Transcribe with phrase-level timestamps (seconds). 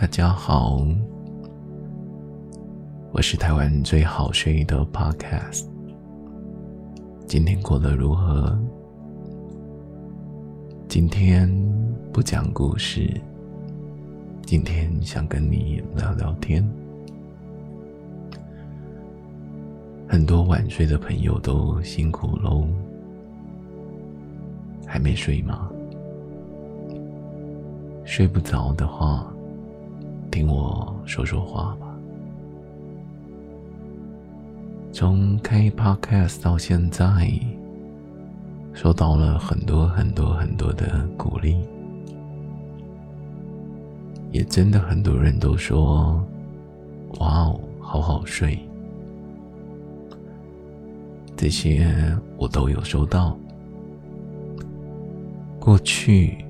[0.00, 0.80] 大家好，
[3.10, 5.66] 我是台湾最好睡的 Podcast。
[7.26, 8.56] 今天过得如何？
[10.86, 11.52] 今天
[12.12, 13.20] 不讲故事，
[14.46, 16.64] 今天想跟你聊聊天。
[20.06, 22.68] 很多晚睡的朋友都辛苦喽，
[24.86, 25.68] 还没睡吗？
[28.04, 29.34] 睡不着的话。
[30.30, 31.86] 听我说说话吧。
[34.92, 37.30] 从开 Podcast 到现在，
[38.72, 41.56] 收到了很多很多很多的鼓励，
[44.32, 46.24] 也真的很多人都说
[47.20, 48.58] ：“哇哦，好好睡。”
[51.36, 51.86] 这些
[52.36, 53.38] 我都有收到。
[55.60, 56.44] 过去。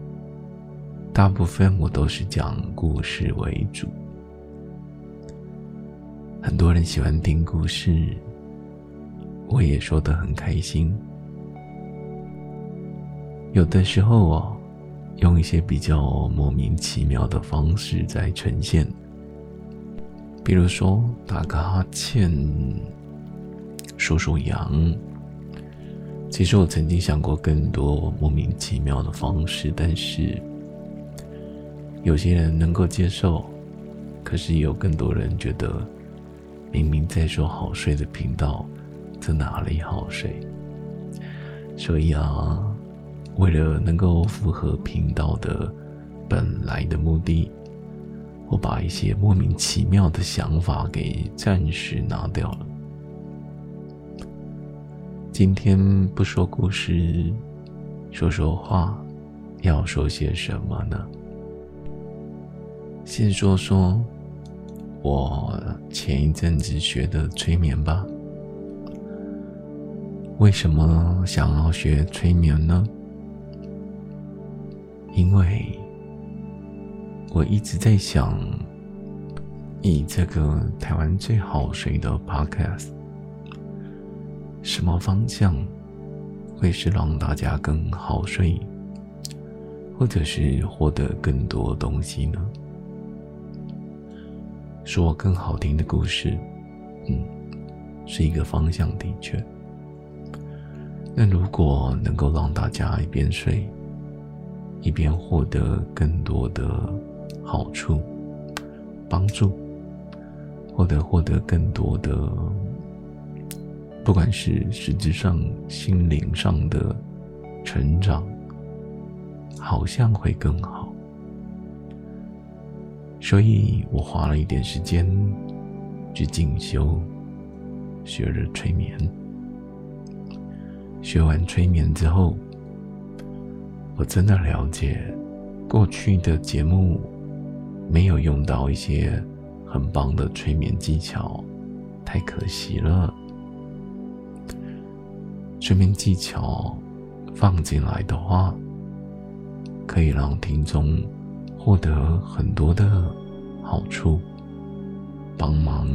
[1.18, 3.88] 大部分我都是讲故事为主，
[6.40, 8.16] 很多人喜欢听故事，
[9.48, 10.96] 我也说得很开心。
[13.52, 14.56] 有的时候哦，
[15.16, 18.86] 用一些比较莫名其妙的方式在呈现，
[20.44, 22.32] 比如说打个哈欠、
[23.96, 24.94] 数数羊。
[26.30, 30.40] 其实我曾经想过更多莫名其妙的方式，但是。
[32.04, 33.44] 有些人能够接受，
[34.24, 35.86] 可是也有更多人觉得，
[36.72, 38.64] 明明在说好睡的频道，
[39.20, 40.40] 这哪里好睡？
[41.76, 42.64] 所以啊，
[43.36, 45.72] 为了能够符合频道的
[46.28, 47.50] 本来的目的，
[48.48, 52.66] 我把一些莫名其妙的想法给暂时拿掉了。
[55.30, 57.32] 今天不说故事，
[58.10, 58.98] 说说话，
[59.62, 61.06] 要说些什么呢？
[63.08, 63.98] 先说说
[65.00, 65.58] 我
[65.90, 68.04] 前一阵子学的催眠吧。
[70.36, 72.86] 为什么想要学催眠呢？
[75.14, 75.80] 因为
[77.32, 78.38] 我一直在想，
[79.80, 82.88] 以这个台湾最好睡的 Podcast，
[84.62, 85.56] 什么方向
[86.58, 88.60] 会是让大家更好睡，
[89.98, 92.38] 或者是获得更多东西呢？
[94.88, 96.34] 说更好听的故事，
[97.08, 97.22] 嗯，
[98.06, 99.38] 是一个方向，的确。
[101.14, 103.68] 那如果能够让大家一边睡，
[104.80, 106.90] 一边获得更多的
[107.44, 108.00] 好处、
[109.10, 109.52] 帮助，
[110.74, 112.16] 或者获得更多的，
[114.02, 115.38] 不管是实质上、
[115.68, 116.96] 心灵上的
[117.62, 118.26] 成长，
[119.60, 120.77] 好像会更好。
[123.20, 125.06] 所以我花了一点时间
[126.14, 127.00] 去进修，
[128.04, 128.96] 学了催眠。
[131.02, 132.36] 学完催眠之后，
[133.96, 135.00] 我真的了解，
[135.68, 137.00] 过去的节目
[137.90, 139.22] 没有用到一些
[139.66, 141.42] 很棒的催眠技巧，
[142.04, 143.12] 太可惜了。
[145.60, 146.76] 催眠技巧
[147.34, 148.54] 放进来的话，
[149.86, 151.02] 可以让听众。
[151.68, 153.14] 获得很多的
[153.62, 154.18] 好处，
[155.36, 155.86] 帮忙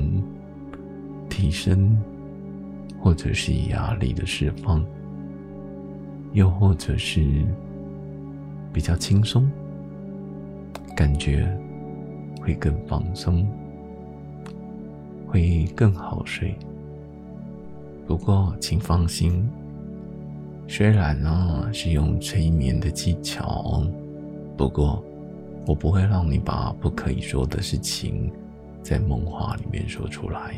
[1.27, 1.97] 提升，
[2.99, 4.85] 或者是压力的释放，
[6.33, 7.43] 又或者是
[8.71, 9.49] 比较轻松，
[10.95, 11.51] 感觉
[12.39, 13.43] 会更放松，
[15.25, 16.55] 会更好睡。
[18.05, 19.43] 不过，请放心，
[20.67, 23.83] 虽然呢是用催眠的技巧，
[24.55, 25.03] 不过。
[25.65, 28.31] 我不会让你把不可以说的事情
[28.81, 30.55] 在梦话里面说出来，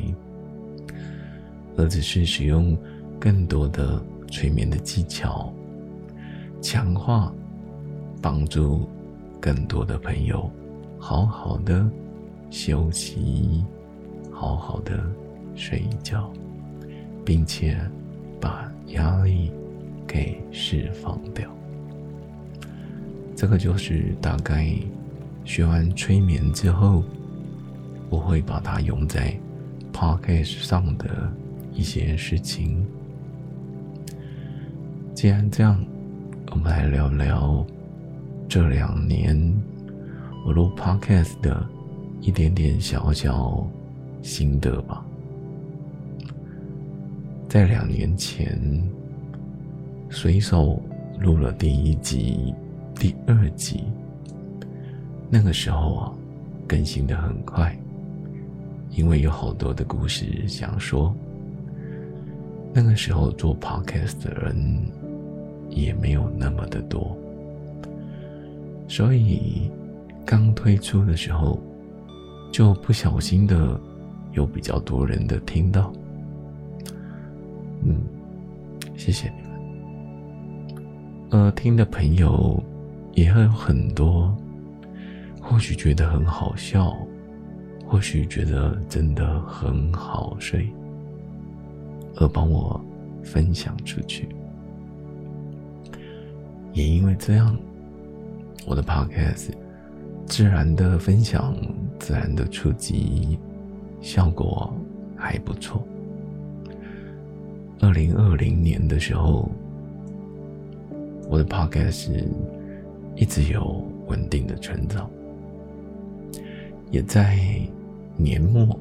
[1.77, 2.75] 而只是使用
[3.19, 4.01] 更多的
[4.31, 5.53] 催眠的技巧，
[6.61, 7.31] 强化，
[8.21, 8.89] 帮助
[9.39, 10.50] 更多的朋友
[10.97, 11.88] 好好的
[12.50, 13.63] 休息，
[14.31, 15.03] 好好的
[15.56, 16.31] 睡一觉，
[17.24, 17.77] 并且
[18.41, 19.51] 把压力
[20.07, 21.47] 给释放掉。
[23.35, 24.73] 这个就是大概
[25.43, 27.03] 学完催眠之后，
[28.09, 29.37] 我会把它用在
[29.91, 31.31] podcast 上的
[31.73, 32.85] 一些事情。
[35.13, 35.83] 既然这样，
[36.51, 37.65] 我们来聊聊
[38.47, 39.53] 这两年
[40.45, 41.63] 我录 podcast 的
[42.21, 43.67] 一点点小小
[44.21, 45.05] 心得吧。
[47.49, 48.81] 在两年前，
[50.09, 50.81] 随手
[51.19, 52.53] 录了第一集。
[52.95, 53.83] 第二集，
[55.30, 56.12] 那个时候啊，
[56.68, 57.77] 更新的很快，
[58.92, 61.13] 因为有好多的故事想说。
[62.77, 64.53] 那个时候做 podcast 的人
[65.69, 67.15] 也没有那么的多，
[68.86, 69.71] 所以
[70.25, 71.57] 刚推出的时候
[72.51, 73.80] 就不小心的
[74.33, 75.89] 有比较多人的听到。
[77.86, 78.01] 嗯，
[78.97, 79.51] 谢谢你们。
[81.30, 82.62] 呃，听的朋友
[83.15, 84.31] 也会有很多，
[85.41, 86.95] 或许觉得很好笑，
[87.88, 90.69] 或许觉得真的很好睡。
[92.17, 92.79] 而帮我
[93.23, 94.29] 分享出去，
[96.71, 97.57] 也因为这样，
[98.65, 99.50] 我的 podcast
[100.25, 101.53] 自然的分享，
[102.00, 103.38] 自然的触及，
[104.00, 104.73] 效果
[105.18, 105.85] 还不错。
[107.81, 109.51] 二零二零年的时候，
[111.29, 112.13] 我的 podcast
[113.15, 115.09] 一直有稳定的成长，
[116.91, 117.39] 也在
[118.17, 118.77] 年末。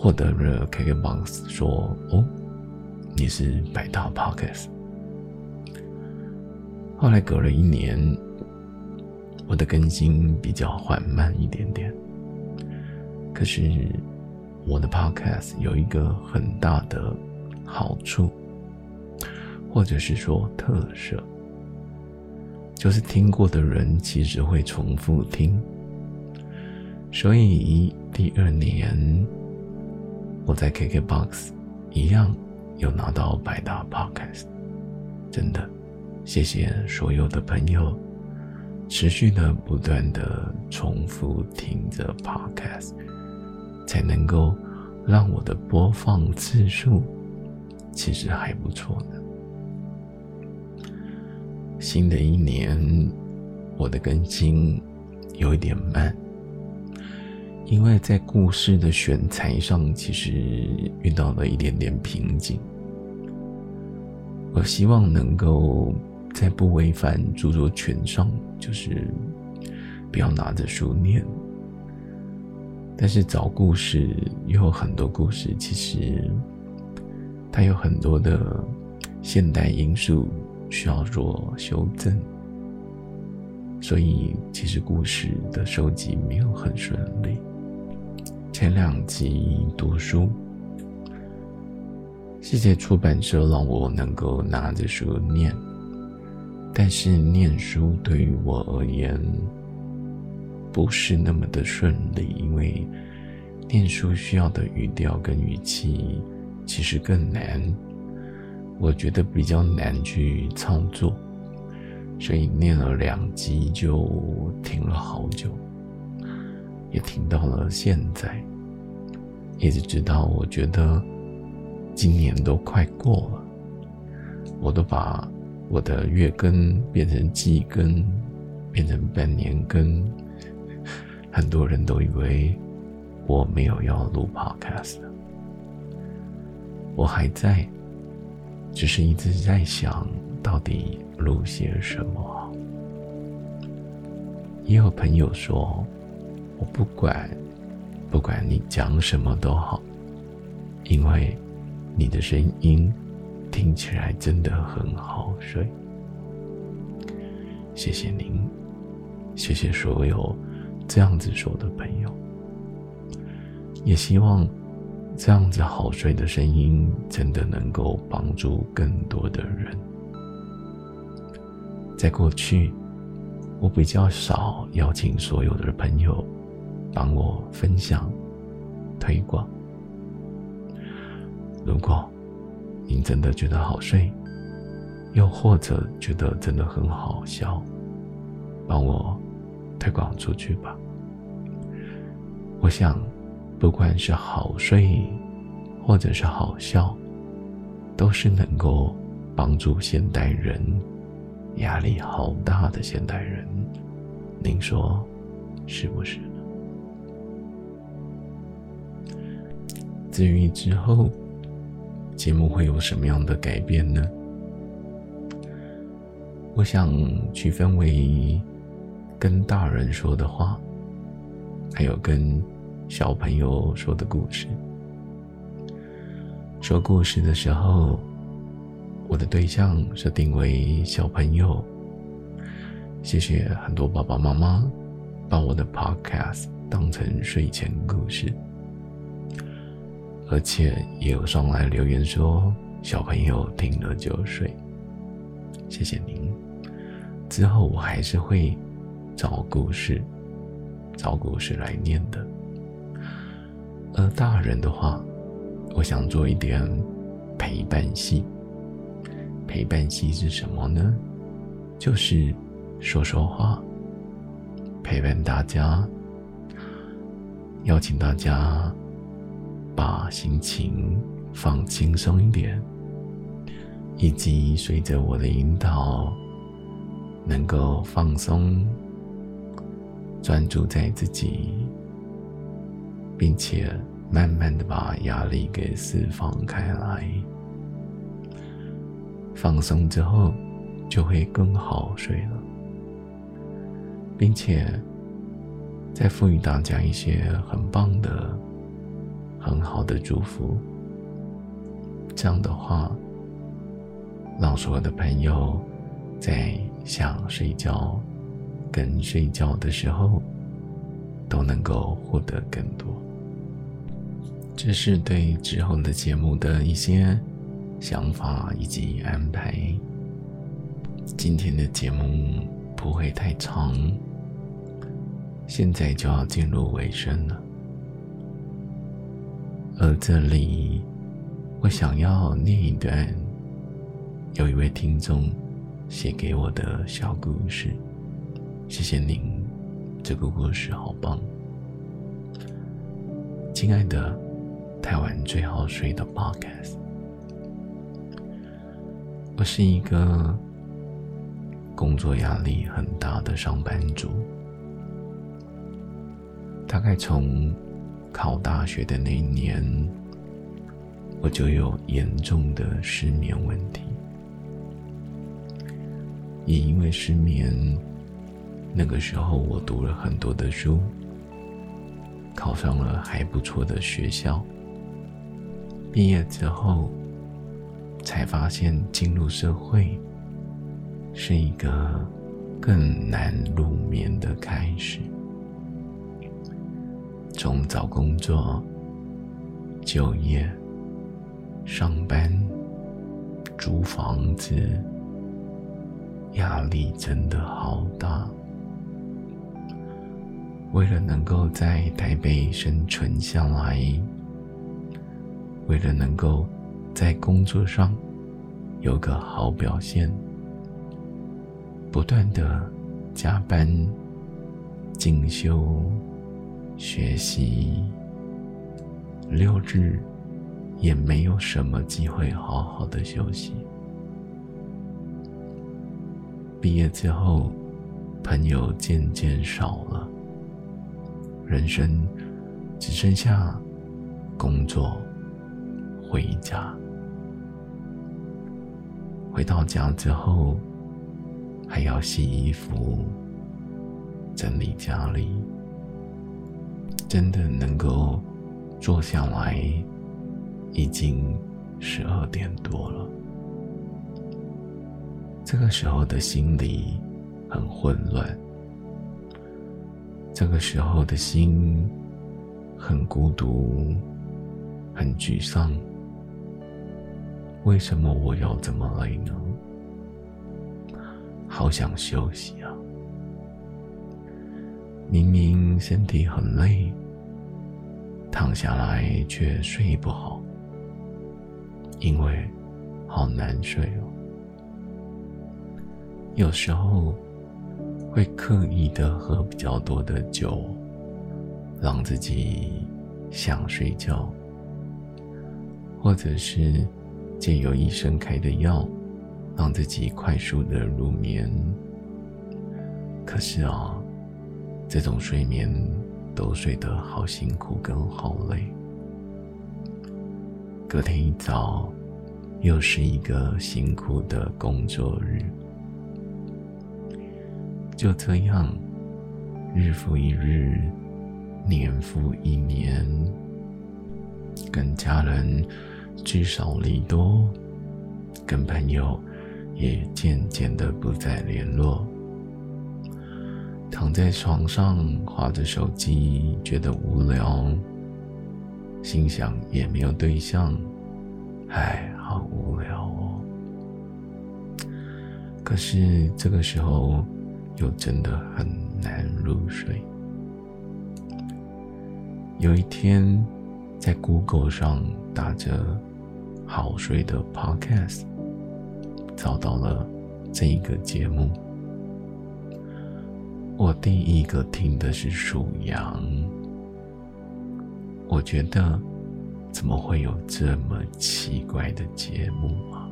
[0.00, 2.24] 获得了 KKBOX 说：“哦，
[3.16, 4.66] 你是百大 Podcast。”
[6.96, 7.98] 后来隔了一年，
[9.48, 11.92] 我的更新比较缓慢一点点。
[13.34, 13.88] 可是
[14.64, 17.12] 我的 Podcast 有一个很大的
[17.64, 18.30] 好处，
[19.72, 21.20] 或者是说特色，
[22.78, 25.60] 就是听过的人其实会重复听。
[27.12, 29.26] 所以第二年。
[30.46, 31.50] 我在 KKBOX
[31.90, 32.34] 一样
[32.78, 34.46] 有拿到百大 Podcast，
[35.30, 35.68] 真的，
[36.24, 37.94] 谢谢所有的朋友，
[38.88, 42.94] 持续的不断的重复听着 Podcast，
[43.86, 44.56] 才能够
[45.06, 47.02] 让我的播放次数
[47.92, 49.20] 其实还不错呢。
[51.78, 52.78] 新的一年，
[53.76, 54.80] 我的更新
[55.34, 56.14] 有一点慢。
[57.66, 60.32] 因为在故事的选材上，其实
[61.02, 62.58] 遇到了一点点瓶颈。
[64.54, 65.94] 我希望能够
[66.34, 69.06] 在不违反著作权上，就是
[70.10, 71.24] 不要拿着书念。
[72.96, 74.16] 但是找故事
[74.46, 76.28] 又有很多故事，其实
[77.52, 78.64] 它有很多的
[79.22, 80.26] 现代因素
[80.70, 82.18] 需要做修正，
[83.80, 87.38] 所以其实故事的收集没有很顺利。
[88.52, 90.28] 前两集读书，
[92.40, 95.54] 谢谢出版社让我能够拿着书念。
[96.74, 99.20] 但是念书对于我而言
[100.72, 102.86] 不是那么的顺利，因为
[103.68, 106.20] 念书需要的语调跟语气
[106.66, 107.60] 其实更难，
[108.78, 111.14] 我觉得比较难去操作，
[112.18, 114.08] 所以念了两集就
[114.62, 115.50] 停了好久。
[116.90, 118.42] 也停到了现在，
[119.58, 121.02] 一直直到我觉得
[121.94, 123.44] 今年都快过了，
[124.58, 125.28] 我都把
[125.68, 128.02] 我的月更变成季更，
[128.72, 130.02] 变成半年更，
[131.30, 132.58] 很多人都以为
[133.26, 134.96] 我没有要录 podcast
[136.96, 137.68] 我还在，
[138.78, 140.06] 只是一直在想
[140.40, 142.52] 到底录些什么。
[144.64, 145.84] 也有朋友说。
[146.60, 147.30] 我不管，
[148.10, 149.80] 不管你讲什么都好，
[150.84, 151.36] 因为
[151.96, 152.92] 你的声音
[153.48, 155.64] 听起来真的很好睡。
[157.76, 158.40] 谢谢您，
[159.36, 160.34] 谢谢所有
[160.88, 162.12] 这样子说的朋友，
[163.84, 164.44] 也希望
[165.18, 169.76] 这样子好睡的声音真的能够帮助更多的人。
[171.98, 172.72] 在过去，
[173.58, 176.24] 我比较少邀请所有的朋友。
[176.94, 178.10] 帮我分享、
[178.98, 179.46] 推广。
[181.64, 182.08] 如果
[182.86, 184.10] 您真的觉得好睡，
[185.12, 187.62] 又或者觉得真的很好笑，
[188.66, 189.16] 帮我
[189.78, 190.76] 推广出去吧。
[192.60, 193.00] 我想，
[193.58, 195.02] 不管是好睡，
[195.84, 196.96] 或者是好笑，
[197.96, 198.94] 都是能够
[199.34, 200.60] 帮助现代人
[201.56, 203.46] 压力好大的现代人。
[204.40, 205.04] 您说
[205.66, 206.18] 是不是？
[210.12, 211.10] 至于之后
[212.16, 214.08] 节目会有什么样的改变呢？
[216.54, 216.92] 我想
[217.32, 218.40] 区分为
[219.18, 220.58] 跟大人说的话，
[221.72, 222.42] 还有跟
[222.88, 224.46] 小朋友说的故事。
[226.60, 228.00] 说故事的时候，
[229.06, 231.62] 我的对象设定为小朋友。
[233.02, 234.68] 谢谢很多爸爸妈妈
[235.28, 238.32] 把我的 podcast 当成睡前故事，
[240.30, 242.52] 而且也有上来留言说
[242.82, 244.52] 小朋友听了就睡，
[245.68, 246.32] 谢谢您。
[247.28, 248.56] 之后我还是会
[249.14, 250.02] 找故事，
[250.96, 252.26] 找故事来念的。
[253.98, 255.02] 而大人的话，
[255.74, 256.62] 我想做一点
[257.36, 258.22] 陪伴戏。
[259.44, 260.94] 陪伴戏是什么呢？
[261.80, 262.32] 就是
[262.78, 263.60] 说说话，
[264.84, 265.84] 陪伴大家，
[267.64, 268.72] 邀请大家
[269.74, 270.96] 把心情
[271.32, 272.62] 放轻松一点，
[273.96, 276.12] 以及随着我的引导，
[277.26, 278.64] 能够放松，
[280.22, 281.50] 专注在自己，
[283.18, 283.68] 并且
[284.10, 287.06] 慢慢的把压力给释放开来。
[289.34, 290.32] 放松之后，
[290.88, 292.42] 就会更好睡了，
[294.16, 294.66] 并且
[295.92, 298.34] 再赋予大家一些很棒的、
[299.38, 300.56] 很好的祝福。
[302.16, 302.90] 这样的话，
[304.40, 305.60] 让所有的朋友
[306.18, 308.00] 在想睡觉
[308.72, 310.20] 跟睡觉的时候，
[311.28, 312.97] 都能够获得更多。
[314.60, 317.16] 这是对之后的节目的一些。
[317.80, 319.54] 想法以及安排，
[321.16, 322.42] 今天的节目
[322.76, 323.72] 不会太长，
[325.46, 327.40] 现在就要进入尾声了。
[329.78, 330.82] 而这里，
[331.60, 333.08] 我想要念一段
[334.34, 335.30] 有一位听众
[335.88, 337.70] 写给我的小故事。
[338.68, 339.40] 谢谢您，
[340.02, 341.16] 这个故事好棒。
[343.54, 344.18] 亲爱的，
[344.82, 346.76] 台湾最好睡的 Podcast。
[349.36, 350.36] 我是一个
[351.74, 354.08] 工作压力很大的上班族，
[356.66, 357.54] 大概从
[358.12, 359.62] 考大学的那一年，
[361.20, 363.82] 我就有严重的失眠问题。
[366.46, 367.52] 也因为失眠，
[368.74, 370.80] 那个时候我读了很多的书，
[372.34, 374.42] 考上了还不错的学校，
[375.92, 376.90] 毕业之后。
[378.04, 380.00] 才发现进入社会
[381.12, 381.68] 是一个
[382.58, 385.00] 更难入眠的开始。
[387.34, 388.62] 从找工作、
[389.82, 390.50] 就业、
[391.66, 392.32] 上班、
[393.58, 394.54] 租房子，
[396.32, 398.26] 压力真的好大。
[400.72, 403.82] 为了能够在台北生存下来，
[405.68, 406.44] 为了能够。
[406.94, 407.94] 在工作上
[408.80, 410.12] 有个好表现，
[411.92, 412.60] 不断的
[413.14, 413.68] 加班、
[414.94, 415.80] 进修、
[416.76, 417.84] 学习，
[419.30, 420.02] 六日
[420.80, 423.52] 也没有什么机会好好的休息。
[426.60, 427.52] 毕业之后，
[428.24, 430.08] 朋友渐渐少了，
[431.46, 432.04] 人生
[432.80, 433.56] 只剩下
[434.36, 435.00] 工作、
[436.08, 436.74] 回家。
[439.32, 440.58] 回到家之后，
[441.68, 443.04] 还要洗衣服、
[444.34, 445.28] 整理家里，
[447.08, 448.20] 真的能够
[448.80, 449.62] 坐下来，
[450.72, 451.36] 已经
[451.78, 453.06] 十二点多了。
[455.44, 456.98] 这个时候的心里
[457.48, 458.26] 很混乱，
[460.34, 461.88] 这个时候的心
[462.76, 463.94] 很孤独，
[464.94, 465.70] 很沮丧。
[467.68, 469.34] 为什么我要这么累呢？
[471.46, 472.72] 好想休息啊！
[475.10, 476.90] 明明身体很累，
[478.32, 480.40] 躺下来却睡不好，
[482.00, 482.42] 因为
[483.06, 484.08] 好难睡哦。
[486.36, 487.14] 有时候
[488.10, 490.64] 会刻意的喝比较多的酒，
[491.82, 492.82] 让自己
[493.30, 494.26] 想睡觉，
[496.00, 496.82] 或者是。
[497.38, 498.86] 借由医生开的药，
[499.56, 501.50] 让自己快速的入眠。
[503.24, 503.96] 可是啊，
[504.88, 505.72] 这种睡眠
[506.34, 508.64] 都睡得好辛苦跟好累。
[510.88, 511.92] 隔天一早，
[512.60, 515.42] 又是一个辛苦的工作日。
[517.96, 518.74] 就这样，
[519.74, 520.80] 日复一日，
[521.66, 523.06] 年复一年，
[524.72, 525.64] 跟家人。
[526.24, 527.48] 聚少离多，
[528.46, 529.18] 跟朋友
[529.74, 532.06] 也渐渐的不再联络。
[533.90, 537.66] 躺在床上划着手机，觉得无聊，
[539.02, 540.78] 心想也没有对象，
[541.70, 543.40] 唉，好无聊哦。
[545.64, 547.24] 可是这个时候
[547.78, 548.66] 又真的很
[549.00, 550.02] 难入睡。
[552.58, 553.44] 有一天，
[553.98, 555.02] 在 Google 上
[555.34, 555.70] 打着
[556.68, 558.24] “好睡”的 Podcast，
[559.34, 560.06] 找到了
[560.52, 561.50] 这一个节目。
[563.78, 566.22] 我第一个听的是属羊，
[568.28, 569.00] 我觉得
[569.72, 573.08] 怎么会有这么奇怪的节目啊？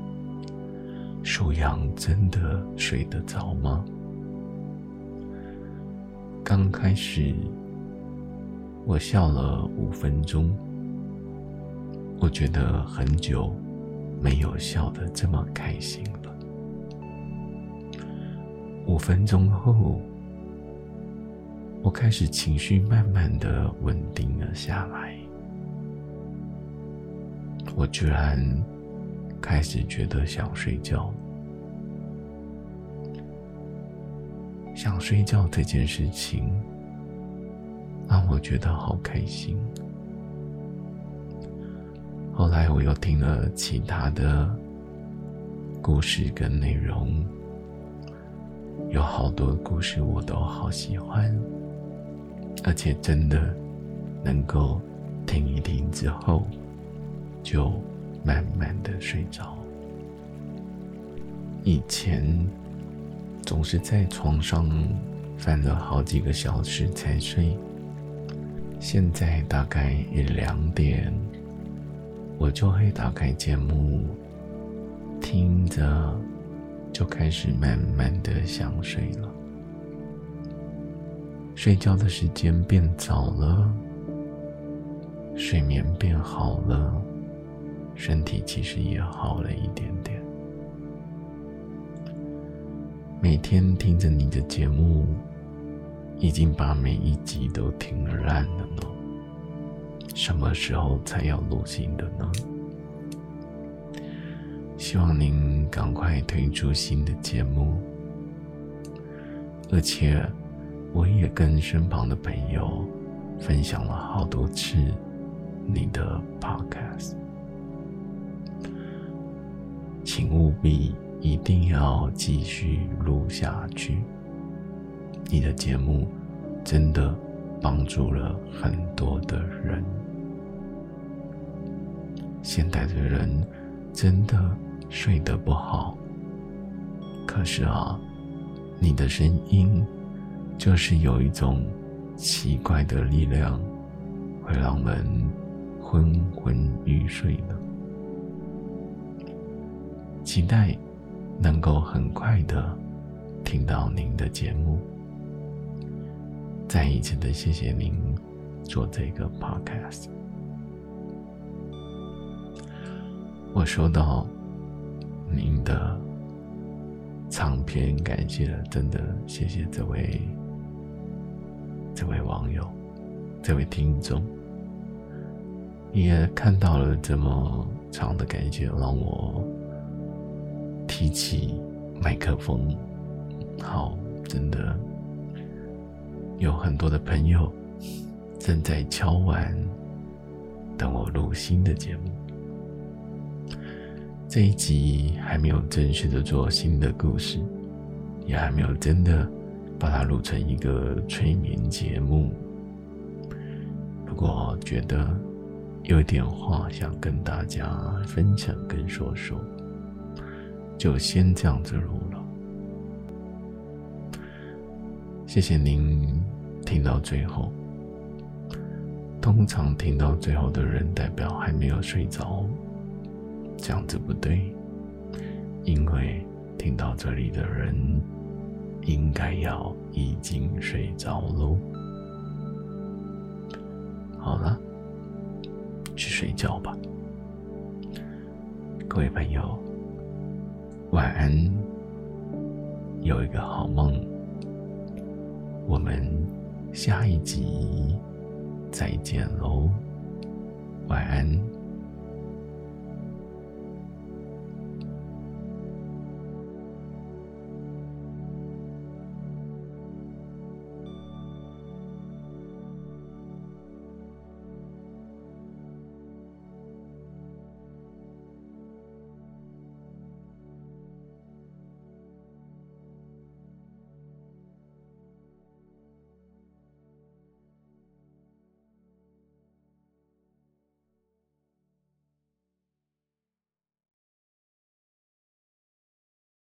[1.22, 3.82] 属羊真的睡得着吗？
[6.44, 7.34] 刚开始。
[8.88, 10.48] 我笑了五分钟，
[12.18, 13.54] 我觉得很久
[14.20, 16.34] 没有笑得这么开心了。
[18.86, 20.00] 五分钟后，
[21.82, 25.16] 我开始情绪慢慢的稳定了下来，
[27.76, 28.38] 我居然
[29.40, 31.12] 开始觉得想睡觉。
[34.74, 36.50] 想睡觉这件事情。
[38.08, 39.58] 让我觉得好开心。
[42.36, 44.46] 后来我又听了其他的
[45.80, 47.24] 故事跟内容，
[48.90, 51.34] 有好多故事我都好喜欢，
[52.62, 53.56] 而且真的
[54.22, 54.78] 能够
[55.26, 56.46] 听一听之后，
[57.42, 57.72] 就
[58.22, 59.56] 慢慢的睡着。
[61.64, 62.22] 以前
[63.46, 64.70] 总是在床上
[65.38, 67.56] 翻了好几个小时才睡。
[68.78, 71.10] 现在大概一两点，
[72.38, 74.04] 我就会打开节目，
[75.20, 76.20] 听着，
[76.92, 79.28] 就开始慢慢的想睡了。
[81.54, 83.72] 睡觉的时间变早了，
[85.34, 87.02] 睡眠变好了，
[87.94, 90.22] 身体其实也好了一点点。
[93.20, 95.06] 每天听着你的节目。
[96.18, 98.82] 已经把每一集都听烂了呢，
[100.16, 102.32] 什么时候才要录新的呢？
[104.78, 107.78] 希望您赶快推出新的节目，
[109.70, 110.26] 而且
[110.94, 112.82] 我也跟身旁的朋友
[113.38, 114.78] 分享了好多次
[115.66, 117.12] 你的 podcast，
[120.02, 123.98] 请务必一定要继续录下去。
[125.28, 126.08] 你的节目
[126.64, 127.14] 真的
[127.60, 129.84] 帮助了很多的人。
[132.46, 133.44] 现代的人
[133.92, 134.38] 真的
[134.88, 135.98] 睡得不好，
[137.26, 137.98] 可是啊，
[138.78, 139.84] 你的声音
[140.56, 141.66] 就是有一种
[142.14, 143.60] 奇怪的力量，
[144.44, 145.04] 会让人
[145.82, 147.56] 昏昏欲睡的。
[150.22, 150.72] 期待
[151.40, 152.78] 能够很快的
[153.42, 154.78] 听到您的节目。
[156.68, 157.92] 再一次的谢谢您
[158.62, 160.15] 做这个 podcast。
[163.58, 164.26] 我收到
[165.32, 165.98] 您的
[167.30, 170.20] 长篇感谢，真的谢谢这位
[171.94, 172.62] 这位网友，
[173.42, 174.22] 这位听众，
[175.90, 179.42] 也看到了这么长的感谢，让我
[180.86, 181.54] 提起
[181.98, 182.76] 麦克风，
[183.58, 183.96] 好，
[184.28, 184.78] 真的。
[186.36, 187.50] 有很多的朋友
[188.38, 189.50] 正在敲完，
[190.76, 192.02] 等我录新的节目。
[194.28, 197.38] 这一集还没有正式的做新的故事，
[198.26, 199.26] 也还没有真的
[199.78, 202.32] 把它录成一个催眠节目。
[204.04, 205.08] 不过觉得
[205.84, 207.66] 有点话想跟大家
[208.04, 209.38] 分享跟说说，
[210.76, 212.22] 就先这样子录了。
[215.26, 216.04] 谢谢您
[216.64, 217.52] 听到最后。
[219.20, 222.45] 通常听到最后的人，代表还没有睡着，
[223.56, 224.40] 这样子不对，
[225.64, 226.24] 因为
[226.58, 227.74] 听到这里的人，
[228.82, 231.56] 应该要已经睡着喽。
[234.18, 234.58] 好了，
[235.94, 236.76] 去睡觉吧，
[238.88, 239.58] 各位朋友，
[240.90, 241.32] 晚安，
[243.02, 244.04] 有一个好梦。
[245.68, 246.08] 我们
[246.72, 247.96] 下一集
[248.70, 249.68] 再见喽，
[250.88, 251.55] 晚安。